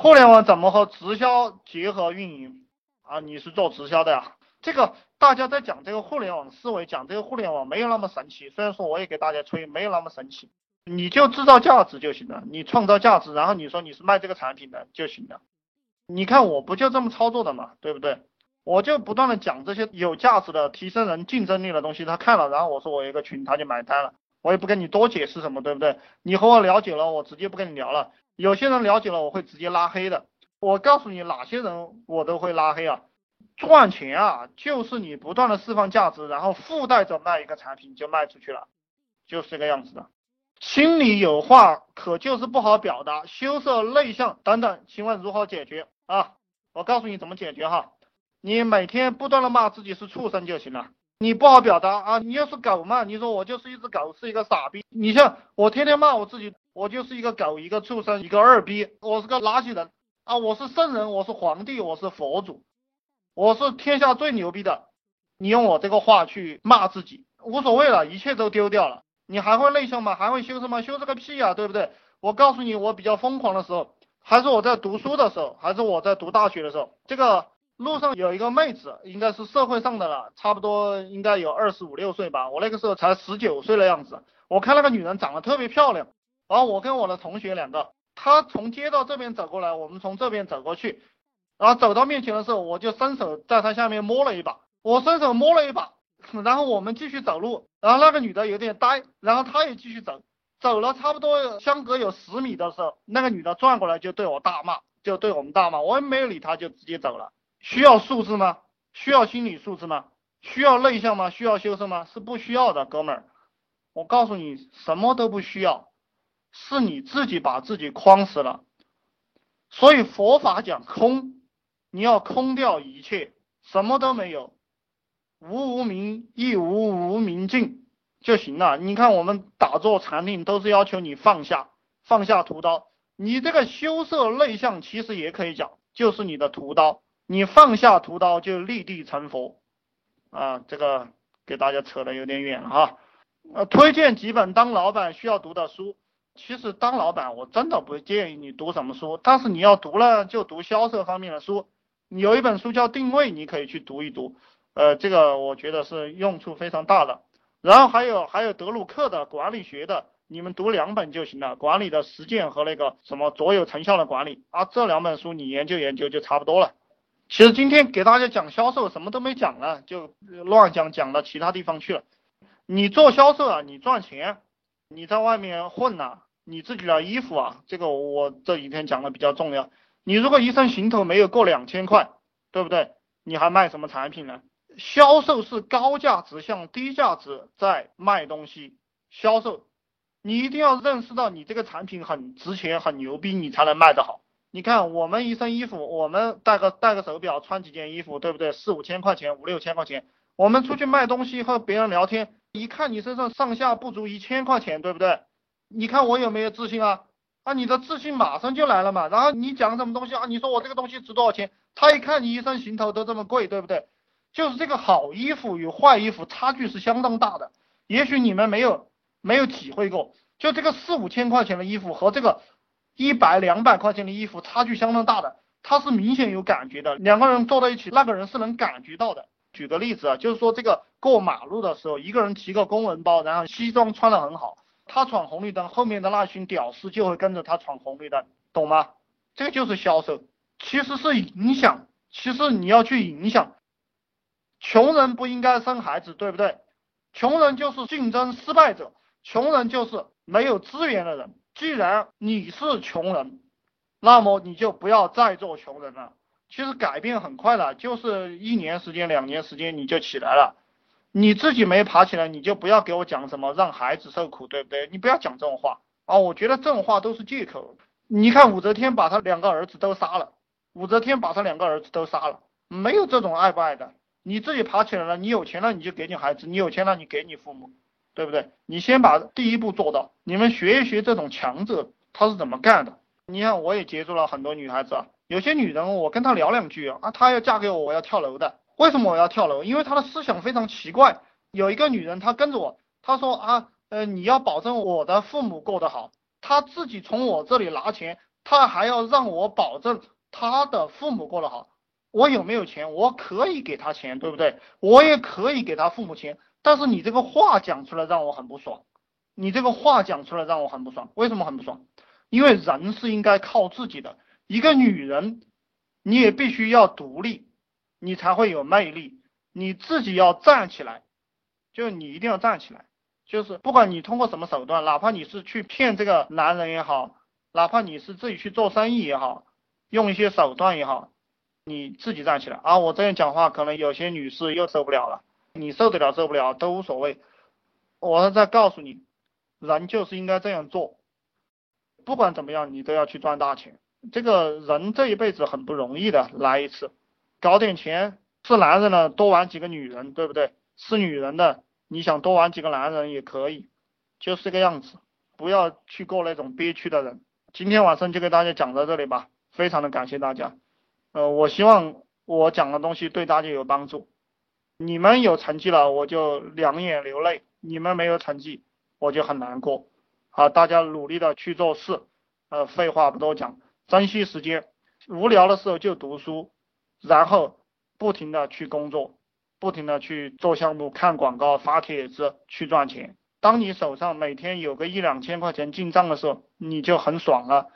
[0.00, 2.64] 互联网怎么和直销结合运营
[3.02, 3.20] 啊？
[3.20, 4.32] 你是做直销的呀？
[4.62, 8.48] 这个大家在讲这个互联网思维，讲这个互联网没有那么神奇。
[8.48, 10.48] 虽然说我也给大家吹，没有那么神奇，
[10.86, 15.42] 你就制造价值就行了，你创造价值，然后你说你是卖这个产品的就行了。
[16.06, 18.22] 你看我不就这么操作的嘛，对不对？
[18.64, 24.14] 我就不断的讲这些有价值的、提升人竞争力的东西，他看了，然后我说我有一个群，他就买单了。
[24.40, 25.98] 我也不跟你多解释什么，对不对？
[26.22, 28.12] 你和我了解了，我直接不跟你聊了。
[28.40, 30.24] 有些人了解了，我会直接拉黑的。
[30.60, 33.02] 我告诉你哪些人我都会拉黑啊！
[33.58, 38.66] 赚钱啊，就是你不断的释放价值，然后附带着卖一个产品就卖出去了，
[39.26, 40.06] 就是这个样子的。
[40.58, 46.32] 心里有话可就是不好表达，羞涩、内向等等，请问如何解决啊？
[46.72, 47.92] 我告诉你怎么解决哈，
[48.40, 50.86] 你每天不断的骂自己是畜生就行了。
[51.18, 54.82] 你不好表达啊，你要是狗嘛，你说我就是一只狗，是一个傻逼。
[54.88, 59.90] 你像我天天骂我自己，我就是一个狗，一个畜生，一个二逼，我是个垃圾人
[60.24, 60.36] 啊！
[60.38, 62.62] 我是圣人，我是皇帝，我是佛祖，
[63.34, 64.88] 我是天下最牛逼的。
[65.38, 69.02] 你用我这个话去骂自己，无所谓了，一切都丢掉了。
[69.26, 70.14] 你还会内向吗？
[70.14, 70.82] 还会羞涩吗？
[70.82, 71.90] 羞涩个屁呀，对不对？
[72.20, 77.46] 我告诉你，我比较疯狂的时候，还是我在读书的时候，还是我在读大学的时候，这个。
[77.80, 82.50] 路上有一个妹子，应该是社会上的了，差不多应该有二十五六岁吧。
[82.50, 84.22] 我那个时候才十九岁的样子。
[84.48, 86.06] 我看那个女人长得特别漂亮，
[86.50, 91.00] 然后我跟我的同学两个，他从街道这边走过来，我们从这边走过去，
[91.56, 95.92] 然后走到面前的时候，我就伸手在他下面摸了一把，我伸手摸了一把，
[96.42, 100.22] 然后我们继续走路，然后那个女的有点呆，然后她也继续走，
[100.58, 107.30] 走了差不多相隔有十米的时候，那个女的转过来就对我大骂，就对我们大骂，我也没有理她，就直接走了。
[107.60, 108.58] 需要素质吗？
[108.92, 110.06] 需要心理素质吗？
[110.42, 111.30] 需要内向吗？
[111.30, 112.06] 需要修身吗？
[112.12, 113.24] 是不需要的，哥们儿。
[113.92, 115.89] 我告诉你，什么都不需要，
[116.52, 118.64] 是你自己把自己框死了。
[119.68, 121.40] 所以佛法讲空，
[121.90, 124.52] 你要空掉一切，什么都没有，
[125.38, 127.86] 无无明亦无无明尽
[128.20, 128.78] 就行了。
[128.78, 131.70] 你看我们打坐禅定都是要求你放下，
[132.02, 132.88] 放下屠刀。
[133.16, 137.02] 你这个羞涩内向，其实也可以讲，就是你的屠刀。
[137.26, 139.60] 你放下屠刀就立地成佛
[140.30, 140.58] 啊！
[140.66, 141.12] 这个
[141.46, 142.98] 给大家扯的有点远哈。
[143.54, 145.96] 呃，推荐几本当老板需要读的书。
[146.34, 151.66] 其实当老板我真的不建议你读什么书，但是你要读了就读销售方面的书。
[152.08, 154.36] 你有一本书叫定位，你可以去读一读。
[154.74, 157.22] 呃，这个我觉得是用处非常大的。
[157.60, 161.56] 然后还有还有德鲁克的管理学的，你们读两本就行了。
[161.56, 166.72] 管理的实践和那个什么卓有成效的管理啊，这两本书你研究研究就差不多了。
[167.28, 172.02] 其实今天给大家讲销售，什么都没讲了，就乱讲，讲到其他地方去了。
[172.66, 174.38] 你做销售啊，你赚钱，
[174.92, 179.70] 你在外面混呐，你自己的衣服啊，这个我这几天讲的比较重要。
[180.02, 182.10] 你如果一身行头没有过两千块，
[182.50, 182.90] 对不对？
[183.22, 184.42] 你还卖什么产品呢？
[184.76, 188.78] 销售是高价值向低价值在卖东西，
[189.10, 189.68] 销售，
[190.22, 194.22] 你一定要认识到你这个产品很值钱、很牛逼，你才能卖得好。
[194.50, 198.50] 你看，我们一身衣服，我们戴个戴个手表，穿几件衣服，对不对？
[198.50, 200.04] 四五千块钱，五六千块钱。
[200.34, 205.20] 我们出去卖东西和别人聊天，一看你身上上下不足一千块钱，对不对？
[205.68, 207.02] 你看我有没有自信啊？
[207.44, 209.08] 啊，你的自信马上就来了嘛。
[209.08, 210.26] 然后你讲什么东西啊？
[210.26, 211.50] 你说我这个东西值多少钱？
[211.74, 213.86] 他一看你一身行头都这么贵，对不对？
[214.32, 217.52] 就是这个好衣服与坏衣服差距是相当大的。
[217.86, 218.90] 也许你们没有
[219.20, 222.40] 没有体会过，就这个四五千块钱的衣服和这个。
[222.96, 226.96] 一百两百块钱的衣服差距相当大的，他是明显有感觉的。
[226.96, 229.26] 两个人坐在一起，那个人是能感觉到的。
[229.52, 234.56] 举个例子啊，就是说这个过马路的时候，一个人提个公文包，然后西装穿的很好，
[234.86, 238.90] 他闯红绿灯，后面的那群屌丝就会跟着他闯红绿灯，懂吗？
[239.34, 240.22] 这个就是销售，
[240.58, 243.54] 其实是影响，其实你要去影响。
[244.58, 246.58] 穷人不应该生孩子，对不对？
[247.12, 251.34] 穷人就是竞争失败者，穷人就是没有资源的人。
[251.54, 253.40] 既然你是穷人，
[254.00, 256.12] 那么你就不要再做穷人了。
[256.50, 260.56] 其实改变很快的，就是一年时间、两年时间你就起来了。
[261.12, 264.88] 你自己没爬起来，你就不要给我讲什么让孩子受苦，对不对？
[264.92, 266.18] 你不要讲这种话啊！
[266.18, 267.76] 我觉得这种话都是借口。
[268.06, 270.32] 你看武则天把他两个儿子都杀了，
[270.72, 273.94] 武则天把他两个儿子都杀了，没有这种爱不爱的。
[274.22, 277.70] 你自己爬起来了，你有钱了你就给你孩子，你有钱了你给你父母。
[278.12, 278.50] 对不对？
[278.66, 280.10] 你先把第一步做到。
[280.24, 282.98] 你们学一学这种强者他是怎么干的。
[283.26, 288.58] 你看，我也接触了很多女孩子啊，有些女人我跟她聊两句啊，她要嫁给我，我要跳楼的。
[288.76, 289.62] 为什么我要跳楼？
[289.62, 291.20] 因为她的思想非常奇怪。
[291.52, 296.10] 有一个女人，她跟着我，她说啊，呃，你要保证我的父母过得好，
[296.40, 300.00] 她自己从我这里拿钱，她还要让我保证
[300.32, 301.68] 她的父母过得好。
[302.10, 302.92] 我有没有钱？
[302.92, 304.58] 我可以给她钱，对不对？
[304.80, 306.38] 我也可以给她父母钱。
[306.60, 308.80] 但是你这个话讲出来让我很不爽，
[309.36, 311.08] 你这个话讲出来让我很不爽。
[311.14, 311.82] 为什么很不爽？
[312.30, 314.16] 因为人是应该靠自己的。
[314.50, 315.42] 一个女人，
[316.02, 317.46] 你也必须要独立，
[318.00, 319.20] 你才会有魅力。
[319.52, 321.04] 你自己要站起来，
[321.72, 322.86] 就你一定要站起来。
[323.26, 327.14] 就是不管你通过什么手段，哪怕你是去骗这个男人也好，
[327.52, 329.46] 哪怕你是自己去做生意也好，
[329.88, 331.12] 用一些手段也好，
[331.64, 332.80] 你自己站起来啊！
[332.80, 335.22] 我这样讲话，可能有些女士又受不了了。
[335.52, 337.20] 你受得了受不了都无所谓。
[338.00, 339.04] 我是在告诉你，
[339.60, 340.98] 人就是应该这样做。
[342.04, 343.78] 不管怎么样，你都要去赚大钱。
[344.12, 346.90] 这个人这一辈子很不容易的，来一次，
[347.40, 348.18] 搞点钱。
[348.42, 350.54] 是男人呢，多玩几个女人，对不对？
[350.76, 351.62] 是女人的。
[351.88, 353.68] 你想多玩几个男人也可以，
[354.18, 354.96] 就是这个样子，
[355.36, 357.20] 不要去过那种憋屈的人。
[357.52, 360.56] 今天晚上就给大家讲到这里吧，非常的感谢大家。
[361.12, 364.08] 呃，我希望我讲的东西对大家有帮助。
[364.78, 368.64] 你们有成绩了，我就两眼流泪；你们没有成绩，
[368.98, 369.86] 我就很难过。
[370.30, 372.00] 好，大家努力的去做事。
[372.48, 373.58] 呃，废话不多讲，
[373.90, 374.64] 珍惜时间，
[375.08, 376.52] 无聊的时候就读书，
[377.02, 377.56] 然后
[377.98, 379.18] 不停的去工作。
[379.58, 383.18] 不停的去做项目、看广告、发帖子去赚钱。
[383.40, 387.68] 当你手上每天有个一两千块钱进账的时候，你就很爽了。